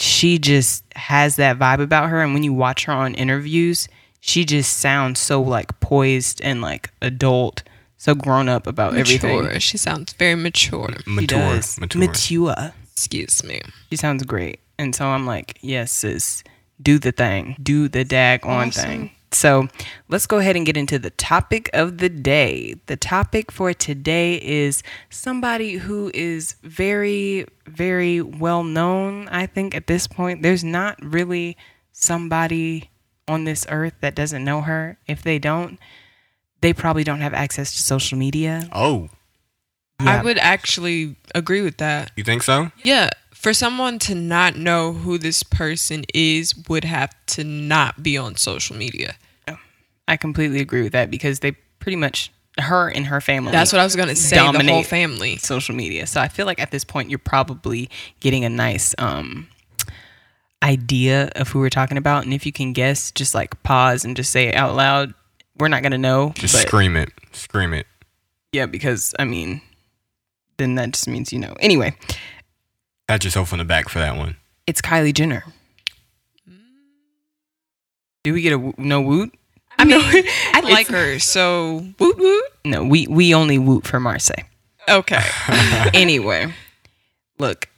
she 0.00 0.38
just 0.38 0.84
has 0.96 1.36
that 1.36 1.58
vibe 1.58 1.80
about 1.80 2.08
her, 2.08 2.22
and 2.22 2.32
when 2.34 2.42
you 2.42 2.52
watch 2.52 2.84
her 2.86 2.92
on 2.92 3.14
interviews, 3.14 3.88
she 4.20 4.44
just 4.44 4.78
sounds 4.78 5.18
so 5.20 5.40
like 5.42 5.78
poised 5.80 6.40
and 6.42 6.60
like 6.62 6.90
adult, 7.02 7.62
so 7.96 8.14
grown 8.14 8.48
up 8.48 8.66
about 8.66 8.96
everything. 8.96 9.42
Mature. 9.44 9.60
She 9.60 9.76
sounds 9.78 10.12
very 10.14 10.34
mature. 10.34 10.90
She 11.04 11.10
mature, 11.10 11.38
does. 11.38 11.78
mature. 11.80 12.00
mature. 12.00 12.72
Excuse 12.92 13.44
me. 13.44 13.60
She 13.90 13.96
sounds 13.96 14.22
great. 14.24 14.60
And 14.78 14.94
so 14.94 15.06
I'm 15.06 15.26
like, 15.26 15.58
yes, 15.60 15.92
sis, 15.92 16.42
do 16.80 16.98
the 16.98 17.12
thing. 17.12 17.56
Do 17.62 17.88
the 17.88 18.04
dag 18.04 18.44
on 18.46 18.68
Awesome. 18.68 18.84
thing. 18.84 19.10
So 19.32 19.68
let's 20.08 20.26
go 20.26 20.38
ahead 20.38 20.56
and 20.56 20.66
get 20.66 20.76
into 20.76 20.98
the 20.98 21.10
topic 21.10 21.70
of 21.72 21.98
the 21.98 22.08
day. 22.08 22.74
The 22.86 22.96
topic 22.96 23.52
for 23.52 23.72
today 23.72 24.40
is 24.42 24.82
somebody 25.08 25.74
who 25.74 26.10
is 26.12 26.56
very, 26.62 27.46
very 27.66 28.20
well 28.20 28.64
known. 28.64 29.28
I 29.28 29.46
think 29.46 29.74
at 29.74 29.86
this 29.86 30.06
point, 30.06 30.42
there's 30.42 30.64
not 30.64 30.98
really 31.02 31.56
somebody 31.92 32.90
on 33.28 33.44
this 33.44 33.64
earth 33.68 33.94
that 34.00 34.16
doesn't 34.16 34.44
know 34.44 34.62
her. 34.62 34.98
If 35.06 35.22
they 35.22 35.38
don't, 35.38 35.78
they 36.60 36.72
probably 36.72 37.04
don't 37.04 37.20
have 37.20 37.34
access 37.34 37.72
to 37.72 37.78
social 37.82 38.18
media. 38.18 38.68
Oh, 38.72 39.10
I 40.00 40.22
would 40.22 40.38
actually 40.38 41.16
agree 41.34 41.60
with 41.60 41.76
that. 41.76 42.10
you 42.16 42.24
think 42.24 42.42
so? 42.42 42.72
Yeah. 42.82 43.10
For 43.40 43.54
someone 43.54 43.98
to 44.00 44.14
not 44.14 44.56
know 44.56 44.92
who 44.92 45.16
this 45.16 45.42
person 45.42 46.04
is 46.12 46.54
would 46.68 46.84
have 46.84 47.14
to 47.28 47.42
not 47.42 48.02
be 48.02 48.18
on 48.18 48.36
social 48.36 48.76
media. 48.76 49.14
I 50.06 50.18
completely 50.18 50.60
agree 50.60 50.82
with 50.82 50.92
that 50.92 51.10
because 51.10 51.38
they 51.40 51.52
pretty 51.78 51.96
much 51.96 52.30
her 52.58 52.88
and 52.88 53.06
her 53.06 53.20
family. 53.22 53.52
That's 53.52 53.72
what 53.72 53.80
I 53.80 53.84
was 53.84 53.96
gonna 53.96 54.14
say. 54.14 54.36
The 54.36 54.64
whole 54.70 54.82
family. 54.82 55.36
social 55.38 55.74
media. 55.74 56.06
So 56.06 56.20
I 56.20 56.28
feel 56.28 56.44
like 56.44 56.60
at 56.60 56.70
this 56.70 56.84
point 56.84 57.08
you're 57.08 57.18
probably 57.18 57.88
getting 58.20 58.44
a 58.44 58.50
nice 58.50 58.94
um 58.98 59.48
idea 60.62 61.30
of 61.36 61.48
who 61.48 61.60
we're 61.60 61.70
talking 61.70 61.96
about, 61.96 62.24
and 62.24 62.34
if 62.34 62.44
you 62.44 62.52
can 62.52 62.74
guess, 62.74 63.10
just 63.10 63.34
like 63.34 63.62
pause 63.62 64.04
and 64.04 64.14
just 64.16 64.30
say 64.32 64.48
it 64.48 64.54
out 64.54 64.74
loud. 64.74 65.14
We're 65.56 65.68
not 65.68 65.82
gonna 65.82 65.96
know, 65.96 66.32
Just 66.34 66.54
but 66.54 66.66
scream 66.66 66.94
it, 66.94 67.10
scream 67.32 67.72
it. 67.72 67.86
yeah, 68.52 68.66
because 68.66 69.14
I 69.18 69.24
mean, 69.24 69.62
then 70.58 70.74
that 70.74 70.90
just 70.90 71.08
means 71.08 71.32
you 71.32 71.38
know. 71.38 71.54
Anyway, 71.60 71.94
Pat 73.10 73.24
yourself 73.24 73.52
on 73.52 73.58
the 73.58 73.64
back 73.64 73.88
for 73.88 73.98
that 73.98 74.16
one. 74.16 74.36
it's 74.68 74.80
Kylie 74.80 75.12
Jenner. 75.12 75.42
Do 78.22 78.32
we 78.32 78.40
get 78.40 78.52
a 78.52 78.72
no 78.78 79.00
woot? 79.00 79.34
I 79.76 79.84
mean, 79.84 80.00
I 80.54 80.60
like 80.62 80.86
her, 80.86 81.18
so 81.18 81.84
woot 81.98 82.16
woot. 82.16 82.44
No, 82.64 82.84
we 82.84 83.08
we 83.08 83.34
only 83.34 83.58
woot 83.58 83.84
for 83.84 83.98
Marsai. 83.98 84.44
Okay. 84.88 85.24
anyway, 85.92 86.54
look, 87.40 87.68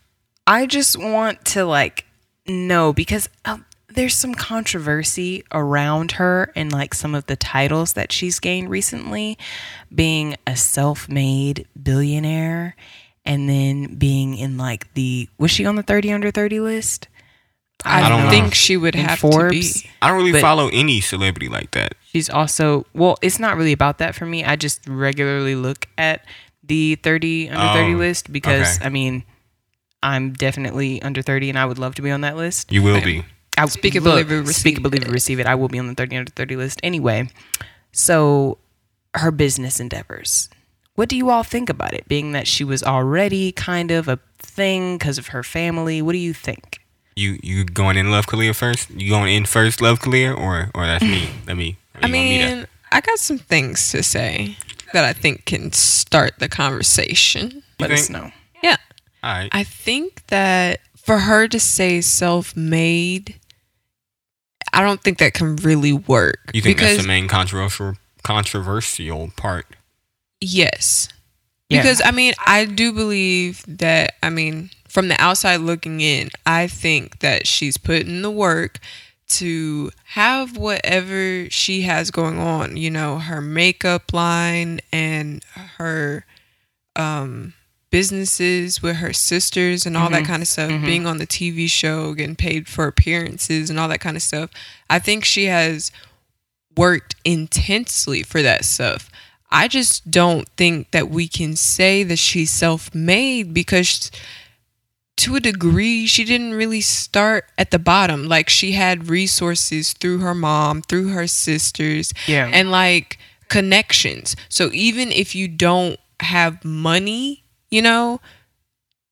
I 0.47 0.67
just 0.67 0.99
want 0.99 1.43
to 1.47 1.65
like 1.65 2.05
know 2.47 2.93
because 2.93 3.31
uh, 3.47 3.57
there's 3.89 4.15
some 4.15 4.35
controversy 4.35 5.45
around 5.51 6.12
her 6.12 6.53
and 6.55 6.71
like 6.71 6.93
some 6.93 7.15
of 7.15 7.25
the 7.25 7.37
titles 7.37 7.95
that 7.95 8.12
she's 8.12 8.39
gained 8.39 8.69
recently, 8.69 9.39
being 9.95 10.37
a 10.47 10.57
self-made 10.57 11.67
billionaire, 11.83 12.77
and 13.25 13.49
then 13.49 13.95
being 13.97 14.37
in 14.37 14.57
like 14.59 14.93
the 14.95 15.29
was 15.38 15.50
she 15.50 15.64
on 15.67 15.76
the 15.76 15.83
30 15.83 16.12
under 16.12 16.31
30 16.31 16.61
list? 16.61 17.09
I, 17.85 18.02
I 18.02 18.09
don't 18.09 18.25
know. 18.25 18.31
think 18.31 18.55
she 18.55 18.76
would 18.76 18.95
In 18.95 19.05
have 19.05 19.21
to 19.21 19.26
be. 19.26 19.33
Forbes? 19.33 19.85
I 20.00 20.09
don't 20.09 20.25
really 20.25 20.41
follow 20.41 20.69
any 20.73 21.00
celebrity 21.00 21.49
like 21.49 21.73
that. 21.73 21.95
She's 22.12 22.31
also 22.31 22.87
well, 22.95 23.17
it's 23.23 23.38
not 23.38 23.57
really 23.57 23.73
about 23.73 23.99
that 23.99 24.14
for 24.14 24.25
me. 24.26 24.45
I 24.45 24.57
just 24.57 24.87
regularly 24.88 25.55
look 25.57 25.88
at 25.99 26.25
the 26.62 26.95
30 26.97 27.49
under 27.50 27.73
30 27.81 27.95
Oh, 27.95 27.97
list 27.97 28.33
because 28.33 28.76
okay. 28.76 28.87
I 28.87 28.88
mean, 28.88 29.25
I'm 30.02 30.33
definitely 30.33 31.02
under 31.02 31.23
30 31.23 31.50
and 31.50 31.59
I 31.59 31.64
would 31.67 31.79
love 31.79 31.95
to 31.97 32.02
be 32.02 32.11
on 32.11 32.21
that 32.21 32.37
list. 32.37 32.71
You 32.71 32.83
will 32.83 33.00
be. 33.02 33.25
I 33.59 33.67
Speak 33.67 33.95
it, 33.97 34.02
look, 34.02 34.26
believe 34.29 34.49
it, 34.49 34.52
speak 34.52 34.79
it, 34.79 34.83
believe 34.83 35.02
it, 35.02 35.09
it. 35.09 35.12
receive 35.12 35.38
it. 35.41 35.47
I 35.47 35.55
will 35.57 35.69
be 35.69 35.79
on 35.79 35.87
the 35.87 35.95
30 35.95 36.17
under 36.17 36.31
30 36.31 36.57
list 36.57 36.81
anyway. 36.83 37.29
So, 37.93 38.59
her 39.14 39.31
business 39.31 39.79
endeavors. 39.79 40.49
What 40.95 41.09
do 41.09 41.17
you 41.17 41.31
all 41.31 41.43
think 41.43 41.71
about 41.71 41.95
it? 41.95 42.07
Being 42.07 42.33
that 42.33 42.47
she 42.47 42.65
was 42.65 42.83
already 42.83 43.53
kind 43.53 43.91
of 43.91 44.09
a 44.09 44.19
thing 44.39 44.99
because 44.99 45.19
of 45.19 45.29
her 45.29 45.43
family. 45.43 46.03
What 46.03 46.13
do 46.13 46.19
you 46.19 46.35
think? 46.35 46.81
You 47.17 47.39
you 47.43 47.65
going 47.65 47.97
in 47.97 48.11
love 48.11 48.27
Kalia 48.27 48.55
first? 48.55 48.91
You 48.91 49.11
going 49.11 49.35
in 49.35 49.47
first 49.47 49.81
love 49.81 50.01
Kalia 50.01 50.37
or 50.37 50.71
or 50.75 50.87
that's 50.87 51.05
me? 51.05 51.31
Let 51.47 51.57
me. 51.57 51.77
I 51.95 52.09
mean, 52.09 52.67
I 52.91 53.01
got 53.01 53.19
some 53.19 53.39
things 53.39 53.91
to 53.93 54.03
say 54.03 54.57
that 54.93 55.05
I 55.05 55.13
think 55.13 55.45
can 55.45 55.73
start 55.73 56.39
the 56.39 56.49
conversation. 56.49 57.63
Let 57.79 57.89
think? 57.89 58.01
us 58.01 58.11
know. 58.11 58.31
Yeah. 58.63 58.77
all 59.23 59.33
right. 59.33 59.51
I 59.53 59.65
think 59.65 60.27
that 60.29 60.81
for 60.97 61.19
her 61.19 61.49
to 61.49 61.61
say 61.61 62.01
self 62.01 62.57
made, 62.57 63.39
I 64.73 64.83
don't 64.83 65.03
think 65.03 65.19
that 65.19 65.35
can 65.35 65.57
really 65.57 65.93
work. 65.93 66.51
You 66.55 66.63
think 66.63 66.77
because, 66.77 66.97
that's 66.97 67.03
the 67.03 67.09
main 67.09 67.29
controversial 67.29 67.95
controversial 68.23 69.33
part? 69.37 69.67
Yes. 70.43 71.09
Yeah. 71.69 71.81
Because 71.81 72.03
I 72.05 72.11
mean, 72.11 72.35
I 72.45 72.65
do 72.65 72.93
believe 72.93 73.65
that 73.67 74.15
I 74.23 74.29
mean, 74.31 74.71
from 74.89 75.09
the 75.09 75.21
outside 75.21 75.61
looking 75.61 76.01
in, 76.01 76.31
I 76.45 76.67
think 76.67 77.21
that 77.21 77.47
she's 77.47 77.77
put 77.79 78.03
in 78.03 78.23
the 78.23 78.31
work 78.31 78.79
to 79.29 79.91
have 80.05 80.57
whatever 80.59 81.49
she 81.49 81.83
has 81.83 82.11
going 82.11 82.39
on, 82.39 82.77
you 82.77 82.91
know, 82.91 83.19
her 83.19 83.41
makeup 83.41 84.13
line 84.13 84.81
and 84.93 85.43
her 85.79 86.27
um 86.97 87.55
businesses 87.91 88.83
with 88.83 88.97
her 88.97 89.13
sisters 89.13 89.87
and 89.87 89.97
all 89.97 90.09
that 90.11 90.25
kind 90.27 90.43
of 90.43 90.49
stuff, 90.49 90.71
being 90.85 91.07
on 91.07 91.19
the 91.19 91.27
TV 91.27 91.69
show, 91.69 92.15
getting 92.15 92.35
paid 92.37 92.67
for 92.67 92.87
appearances 92.87 93.71
and 93.71 93.79
all 93.79 93.89
that 93.89 94.01
kind 94.01 94.17
of 94.17 94.23
stuff. 94.23 94.51
I 94.91 94.99
think 94.99 95.25
she 95.25 95.45
has 95.45 95.93
worked 96.77 97.15
intensely 97.25 98.23
for 98.23 98.43
that 98.43 98.65
stuff. 98.65 99.11
I 99.53 99.69
just 99.69 100.11
don't 100.11 100.49
think 100.57 100.91
that 100.93 101.11
we 101.11 101.29
can 101.29 101.55
say 101.57 102.03
that 102.05 102.19
she's 102.19 102.51
self 102.51 102.95
made 102.95 103.53
because, 103.55 104.11
to 105.19 105.37
a 105.37 105.41
degree, 105.41 106.07
she 106.07 106.25
didn't 106.25 106.55
really 106.55 106.81
start 106.81 107.45
at 107.59 107.71
the 107.71 107.79
bottom. 107.79 108.27
Like, 108.29 108.49
she 108.49 108.73
had 108.73 109.11
resources 109.11 109.93
through 109.93 110.19
her 110.19 110.35
mom, 110.35 110.83
through 110.83 111.09
her 111.09 111.27
sisters, 111.27 112.13
Yeah. 112.27 112.51
and 112.53 112.71
like 112.71 113.19
connections. 113.49 114.35
So, 114.49 114.71
even 114.73 115.13
if 115.13 115.35
you 115.35 115.47
don't 115.49 116.01
have 116.21 116.65
money, 116.65 117.45
you 117.71 117.83
know, 117.83 118.21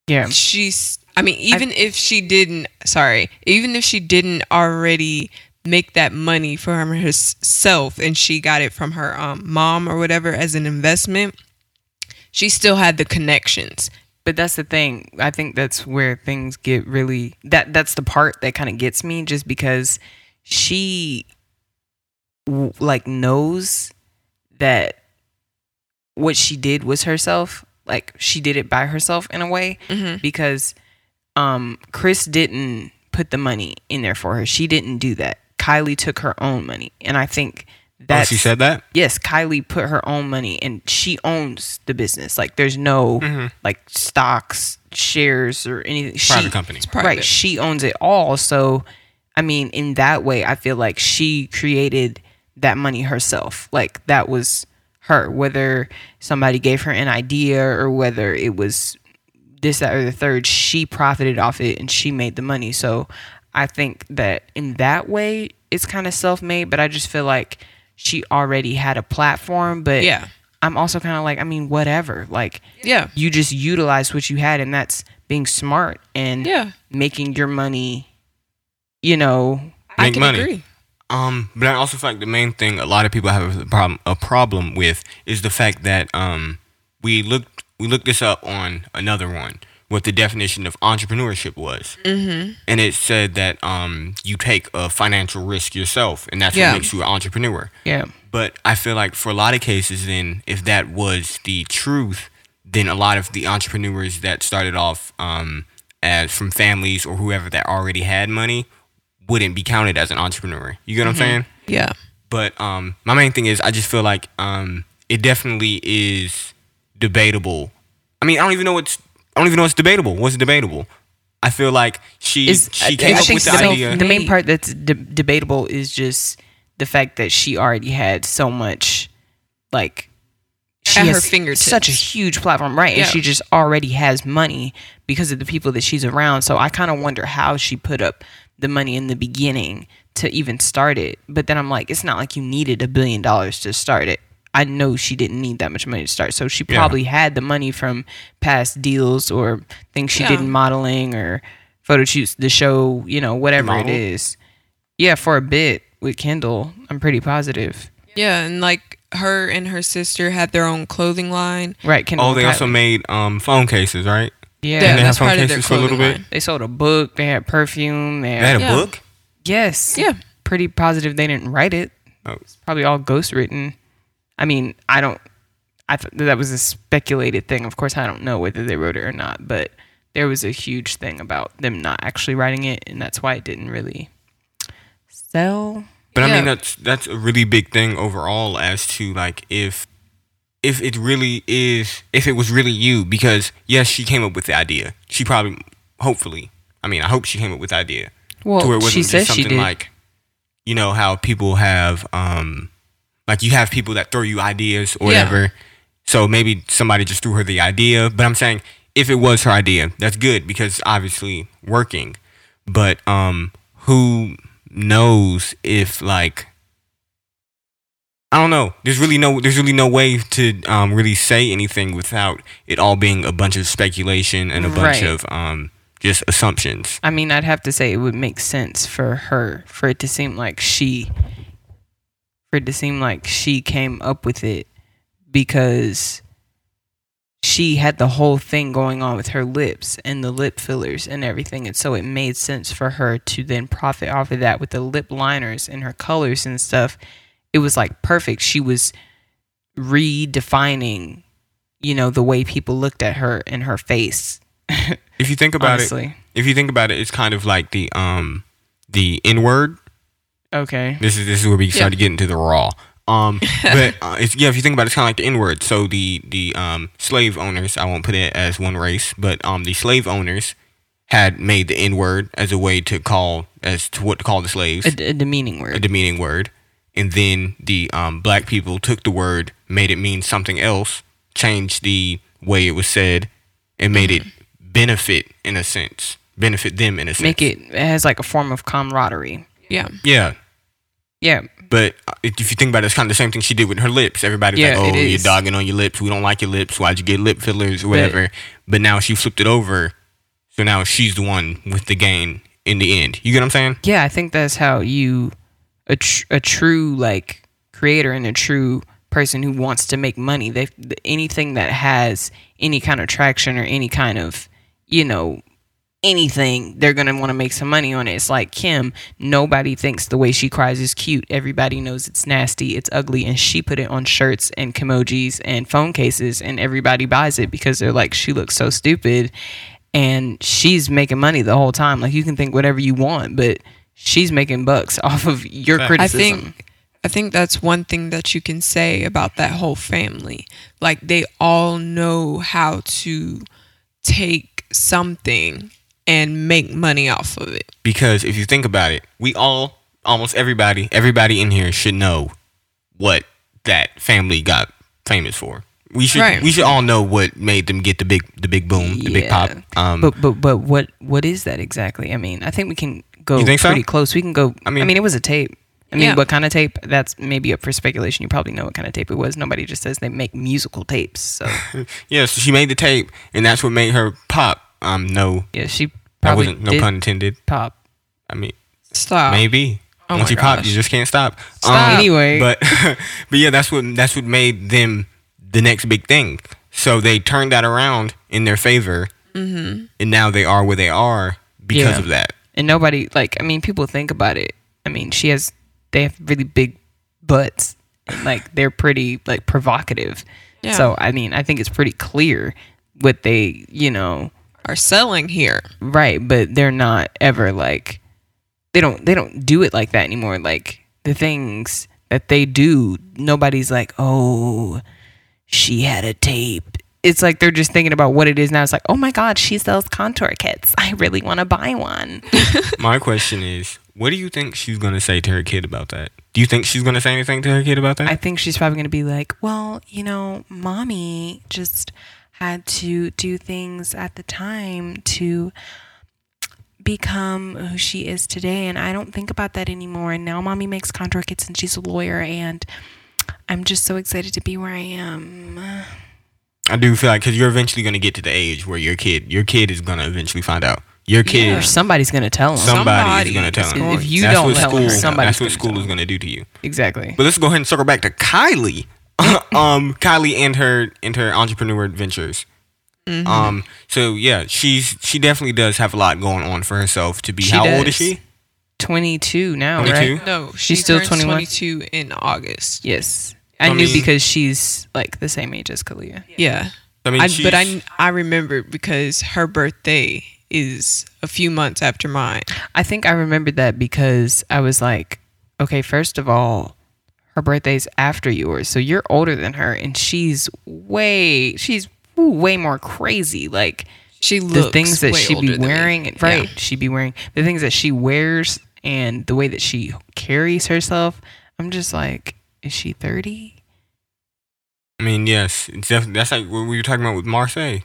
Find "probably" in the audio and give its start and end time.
146.78-147.04, 172.66-172.84, 195.24-195.56, 368.28-368.52, 376.28-376.46, 428.56-428.76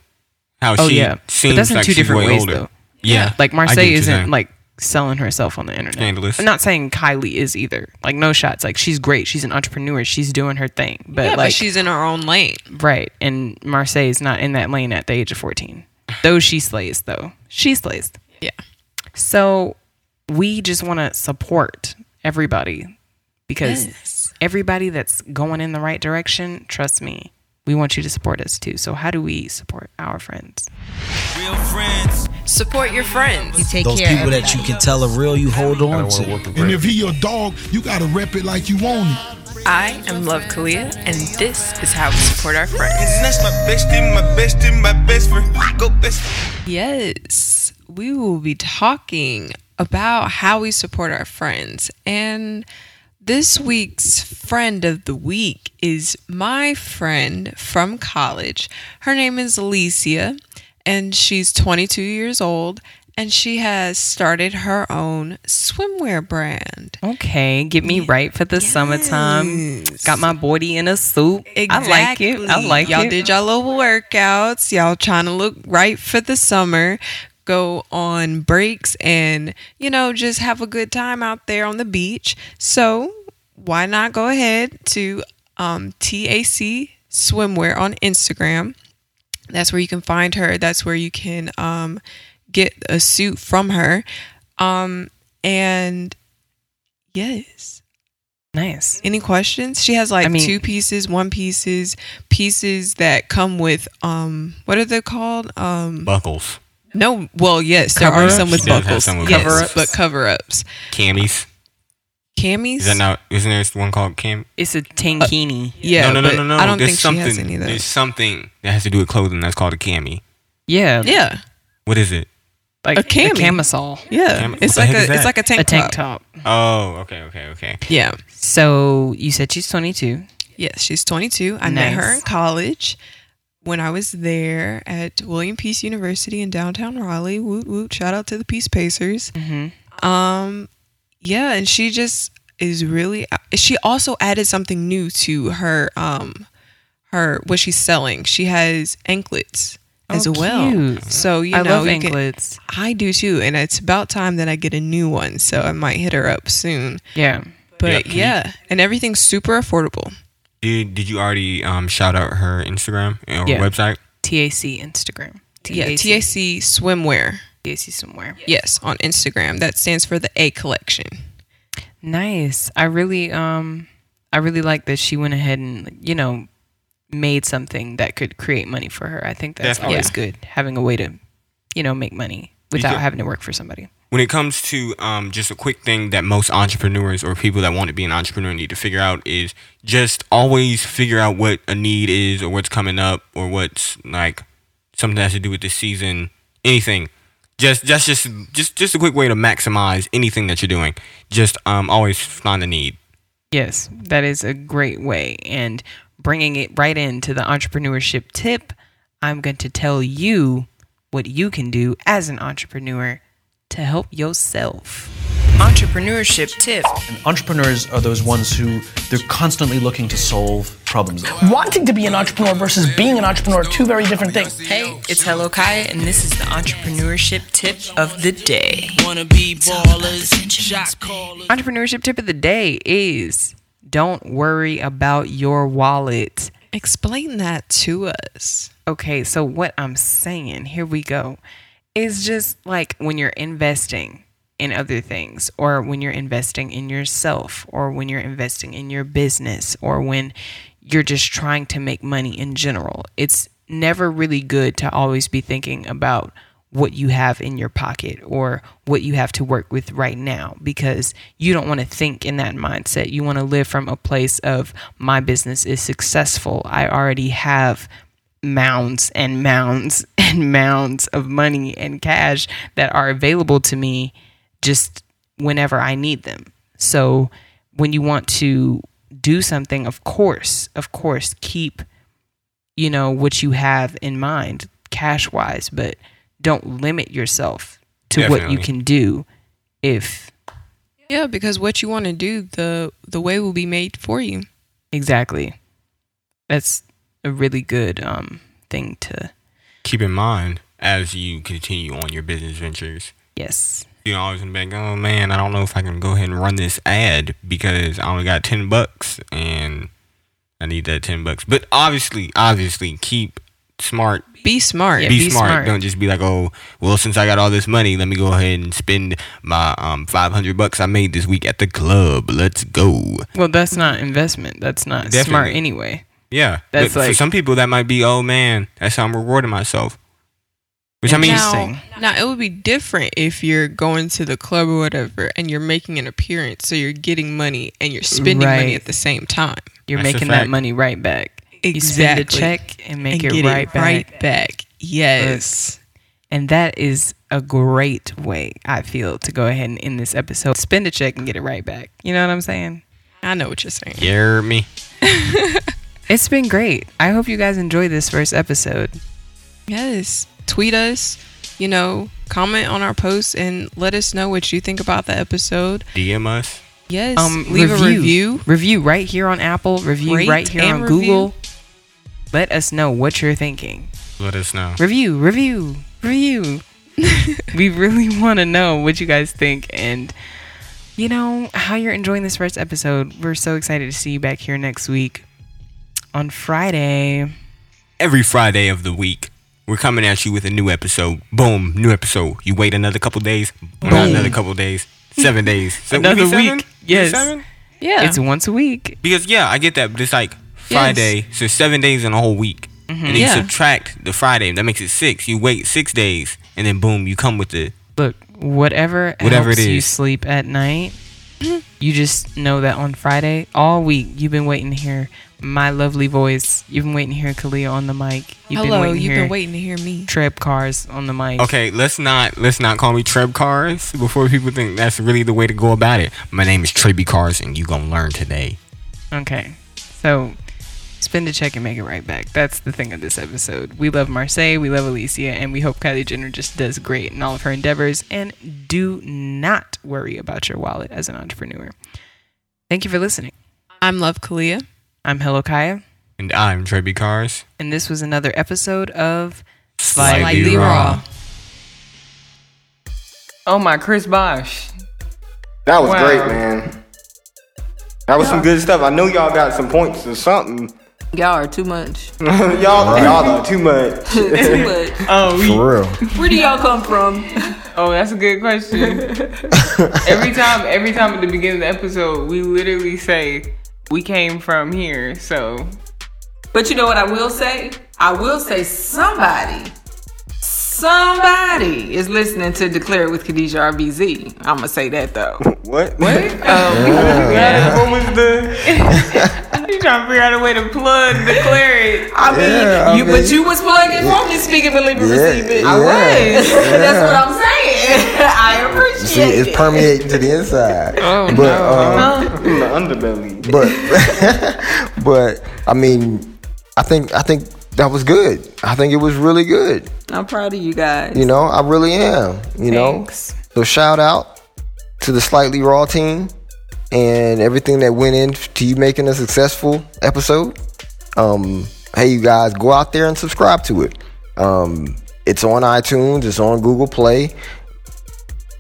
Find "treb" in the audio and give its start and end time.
420.08-420.40, 423.04-423.36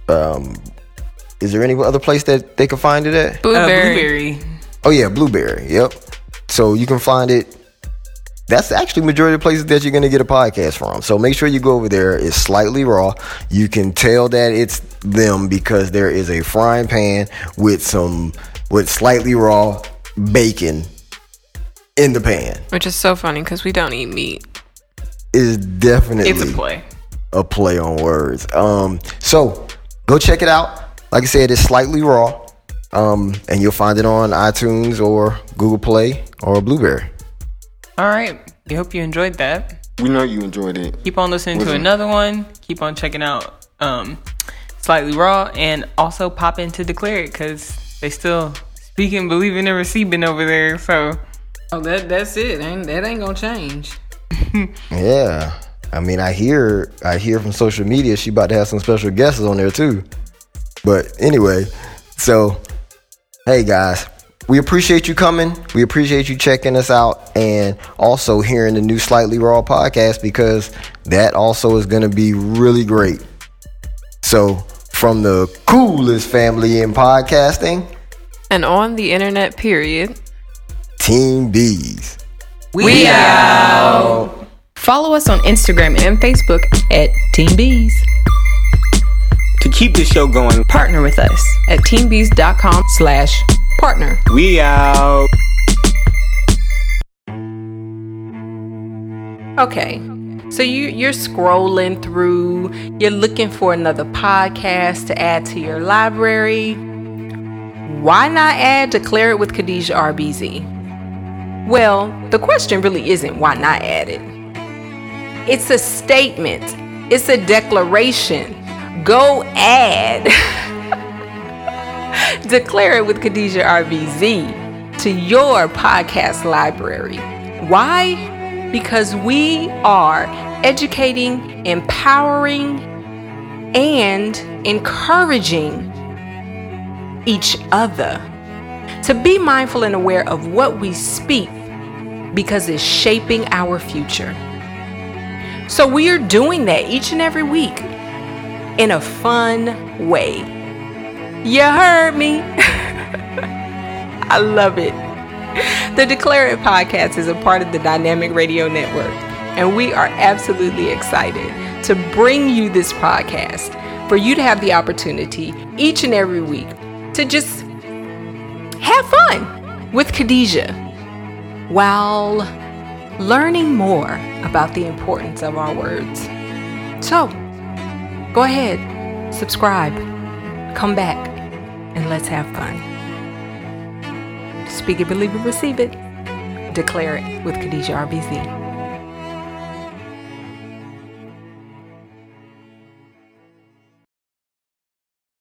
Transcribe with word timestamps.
Um, 0.08 0.56
is 1.41 1.51
there 1.51 1.63
any 1.63 1.75
other 1.75 1.99
place 1.99 2.23
that 2.23 2.58
they 2.58 2.67
can 2.67 2.78
find 2.78 3.06
it 3.08 3.13
at? 3.13 3.38
Uh, 3.38 3.41
Blubrry. 3.41 4.34
Blubrry. 4.34 4.39
Oh 4.84 4.89
yeah, 4.89 5.10
Blubrry. 5.10 5.67
Yep. 5.69 5.93
So 6.47 6.73
you 6.73 6.86
can 6.86 6.99
find 6.99 7.32
it. 7.32 7.56
That's 8.47 8.71
actually 8.71 9.05
majority 9.08 9.36
of 9.36 9.41
places 9.41 9.65
that 9.67 9.84
you're 9.84 9.91
gonna 9.91 10.10
get 10.10 10.21
a 10.21 10.25
podcast 10.25 10.77
from. 10.77 11.01
So 11.01 11.17
make 11.17 11.36
sure 11.36 11.47
you 11.47 11.60
go 11.60 11.75
over 11.75 11.89
there. 11.89 12.15
It's 12.17 12.36
slightly 12.36 12.84
raw. 12.84 13.13
You 13.49 13.67
can 13.67 13.91
tell 13.91 14.29
that 14.29 14.51
it's 14.53 14.79
them 15.01 15.47
because 15.47 15.91
there 15.91 16.10
is 16.12 16.29
a 16.29 16.41
frying 16.41 16.88
pan 16.88 17.27
with 17.58 17.81
some 17.86 18.34
with 18.69 18.88
slightly 18.89 19.34
raw 19.34 19.81
bacon 20.31 20.84
in 21.97 22.13
the 22.13 22.21
pan. 22.21 22.62
Which 22.69 22.86
is 22.86 22.95
so 22.95 23.15
funny 23.15 23.41
because 23.41 23.63
we 23.63 23.71
don't 23.71 23.93
eat 23.93 24.08
meat. 24.08 24.45
Is 25.34 25.58
definitely 25.58 26.29
It's 26.29 26.43
a 26.49 26.53
play. 26.53 26.84
a 27.34 27.43
play 27.43 27.79
on 27.79 27.97
words. 27.97 28.45
Um, 28.53 28.99
so 29.19 29.67
go 30.05 30.17
check 30.19 30.41
it 30.41 30.47
out. 30.47 30.81
Like 31.12 31.23
I 31.23 31.27
said, 31.27 31.49
it's 31.51 31.62
slightly 31.62 32.01
raw. 32.01 32.41
Um, 32.93 33.34
and 33.49 33.62
you'll 33.62 33.71
find 33.73 33.97
it 33.99 34.05
on 34.05 34.29
iTunes 34.29 35.03
or 35.05 35.38
Google 35.58 35.77
Play 35.79 36.23
or 36.43 36.62
Blubrry. 36.62 37.03
All 37.97 38.10
right. 38.10 38.53
We 38.69 38.75
hope 38.75 38.93
you 38.93 39.01
enjoyed 39.01 39.36
that. 39.36 39.88
We 40.01 40.10
know 40.10 40.23
you 40.23 40.41
enjoyed 40.41 40.77
it. 40.77 41.01
Keep 41.03 41.17
on 41.17 41.31
listening 41.31 41.60
to 41.60 41.73
another 41.73 42.08
one. 42.08 42.45
Keep 42.62 42.81
on 42.81 42.95
checking 42.95 43.23
out 43.23 43.67
um, 43.79 44.17
Slightly 44.79 45.15
Raw 45.15 45.51
and 45.55 45.86
also 45.97 46.29
pop 46.29 46.60
into 46.60 46.84
Declare 46.84 47.23
It 47.23 47.31
because 47.31 47.97
they 48.01 48.10
still 48.10 48.53
speaking, 48.75 49.29
believing, 49.29 49.67
and 49.67 49.77
receiving 49.77 50.23
over 50.23 50.45
there. 50.45 50.77
So 50.77 51.13
Oh, 51.71 51.79
that 51.81 52.08
that's 52.08 52.38
it. 52.38 52.62
Ain't 52.62 52.86
that 52.88 53.05
ain't 53.05 53.19
gonna 53.19 53.34
change. 53.34 53.97
Yeah. 54.91 55.60
I 55.91 55.99
mean, 55.99 56.19
I 56.19 56.31
hear 56.34 56.91
I 57.03 57.17
hear 57.17 57.39
from 57.39 57.51
social 57.51 57.86
media 57.86 58.15
she 58.17 58.29
about 58.29 58.49
to 58.49 58.55
have 58.55 58.67
some 58.67 58.79
special 58.79 59.12
guests 59.12 59.41
on 59.41 59.58
there 59.58 59.71
too. 59.71 60.03
But 60.84 61.13
anyway, 61.19 61.65
so 62.17 62.62
hey 63.45 63.63
guys, 63.63 64.08
we 64.47 64.60
appreciate 64.60 65.08
you 65.08 65.15
coming. 65.15 65.55
We 65.73 65.81
appreciate 65.81 66.29
you 66.29 66.38
checking 66.38 66.75
us 66.75 66.89
out 66.89 67.36
and 67.36 67.77
also 67.97 68.41
hearing 68.41 68.75
the 68.75 68.81
new 68.81 68.99
Slightly 68.99 69.39
Raw 69.39 69.62
podcast 69.62 70.21
because 70.21 70.71
that 71.05 71.34
also 71.34 71.77
is 71.77 71.86
going 71.86 72.03
to 72.03 72.10
be 72.10 72.34
really 72.34 72.86
great. 72.86 73.25
So, 74.21 74.55
from 74.93 75.23
the 75.23 75.47
coolest 75.65 76.29
family 76.29 76.81
in 76.81 76.93
podcasting, 76.93 77.86
And 78.49 78.63
on 78.63 78.95
the 78.95 79.12
internet, 79.12 79.58
period. 79.58 80.19
Team 80.99 81.51
Bees. 81.51 82.17
We, 82.73 83.08
out. 83.08 84.47
Follow 84.75 85.15
us 85.15 85.29
on 85.29 85.39
Instagram 85.39 85.99
and 85.99 86.19
Facebook 86.19 86.62
at 86.91 87.10
Team 87.34 87.55
Bees. 87.55 87.93
To 89.62 89.69
keep 89.69 89.95
the 89.95 90.05
show 90.05 90.27
going, 90.27 90.63
Partner 90.65 91.01
with 91.01 91.17
us 91.17 91.58
At 91.69 91.79
teambees.com 91.79 92.84
slash 92.97 93.41
partner. 93.77 94.19
we 94.33 94.59
out. 94.59 95.27
Okay. 99.57 100.01
So 100.49 100.61
you 100.61 100.88
you're 100.89 101.11
scrolling 101.11 102.01
through, 102.01 102.73
you're 102.99 103.11
looking 103.11 103.49
for 103.49 103.73
another 103.73 104.05
podcast 104.05 105.07
to 105.07 105.19
add 105.19 105.45
to 105.47 105.59
your 105.59 105.79
library. 105.79 106.75
Why 108.01 108.27
not 108.27 108.55
add 108.55 108.91
Declare 108.91 109.31
It 109.31 109.39
with 109.39 109.53
Khadijah 109.53 109.93
RBZ? 109.93 111.67
Well, 111.67 112.07
the 112.29 112.38
question 112.38 112.81
really 112.81 113.09
isn't 113.09 113.39
why 113.39 113.55
not 113.55 113.81
add 113.81 114.09
it. 114.09 114.21
It's 115.49 115.69
a 115.69 115.79
statement. 115.79 116.63
It's 117.11 117.29
a 117.29 117.43
declaration. 117.43 118.53
Go 119.03 119.43
add 119.55 120.25
Declare 122.47 122.97
It 122.97 123.06
with 123.06 123.21
Khadijah 123.21 123.63
RBZ 123.63 124.99
to 124.99 125.10
your 125.10 125.67
podcast 125.67 126.45
library. 126.45 127.18
Why? 127.68 128.70
Because 128.72 129.16
we 129.16 129.70
are 129.82 130.26
educating, 130.63 131.66
empowering, 131.66 132.80
and 133.76 134.38
encouraging 134.66 135.91
each 137.26 137.57
other 137.72 138.22
to 139.03 139.13
be 139.13 139.38
mindful 139.38 139.84
and 139.84 139.95
aware 139.95 140.28
of 140.30 140.47
what 140.47 140.80
we 140.80 140.93
speak 140.93 141.49
because 142.34 142.70
it's 142.70 142.84
shaping 142.84 143.45
our 143.51 143.80
future. 143.80 144.34
So 145.68 145.88
we 145.88 146.09
are 146.09 146.20
doing 146.20 146.66
that 146.66 146.86
each 146.89 147.11
and 147.11 147.22
every 147.22 147.43
week 147.43 147.82
in 148.80 148.91
a 148.91 149.01
fun 149.01 150.07
way. 150.07 150.55
You 151.45 151.61
heard 151.61 152.15
me. 152.15 152.39
I 154.31 154.39
love 154.39 154.79
it. 154.79 154.95
The 155.95 156.07
Declare 156.07 156.47
It 156.47 156.59
podcast 156.61 157.19
is 157.19 157.27
a 157.27 157.35
part 157.35 157.61
of 157.61 157.71
the 157.71 157.77
Dynamic 157.77 158.33
Radio 158.33 158.67
Network, 158.67 159.13
and 159.55 159.75
we 159.75 159.93
are 159.93 160.07
absolutely 160.07 160.89
excited 160.89 161.83
to 161.83 161.93
bring 162.15 162.49
you 162.49 162.71
this 162.71 162.91
podcast 162.93 163.69
for 164.09 164.15
you 164.15 164.33
to 164.33 164.41
have 164.41 164.59
the 164.59 164.73
opportunity 164.73 165.53
each 165.77 166.03
and 166.03 166.15
every 166.15 166.41
week 166.41 166.67
to 167.13 167.25
just 167.25 167.61
have 168.81 169.05
fun 169.05 169.91
with 169.91 170.13
Khadijah 170.13 170.73
while 171.69 172.37
learning 173.19 173.75
more 173.75 174.15
about 174.41 174.73
the 174.73 174.87
importance 174.87 175.43
of 175.43 175.59
our 175.59 175.75
words. 175.75 176.21
So, 177.07 177.27
go 178.33 178.41
ahead, 178.41 179.31
subscribe, 179.31 179.93
come 180.75 180.95
back, 180.95 181.34
and 181.95 182.09
let's 182.09 182.27
have 182.27 182.45
fun. 182.55 182.75
Speak 184.69 184.99
it, 184.99 185.07
believe 185.07 185.33
it, 185.33 185.39
receive 185.39 185.79
it. 185.79 185.91
Declare 186.73 187.17
it 187.17 187.43
with 187.43 187.55
Khadijah 187.55 187.93
RBZ. 187.93 188.64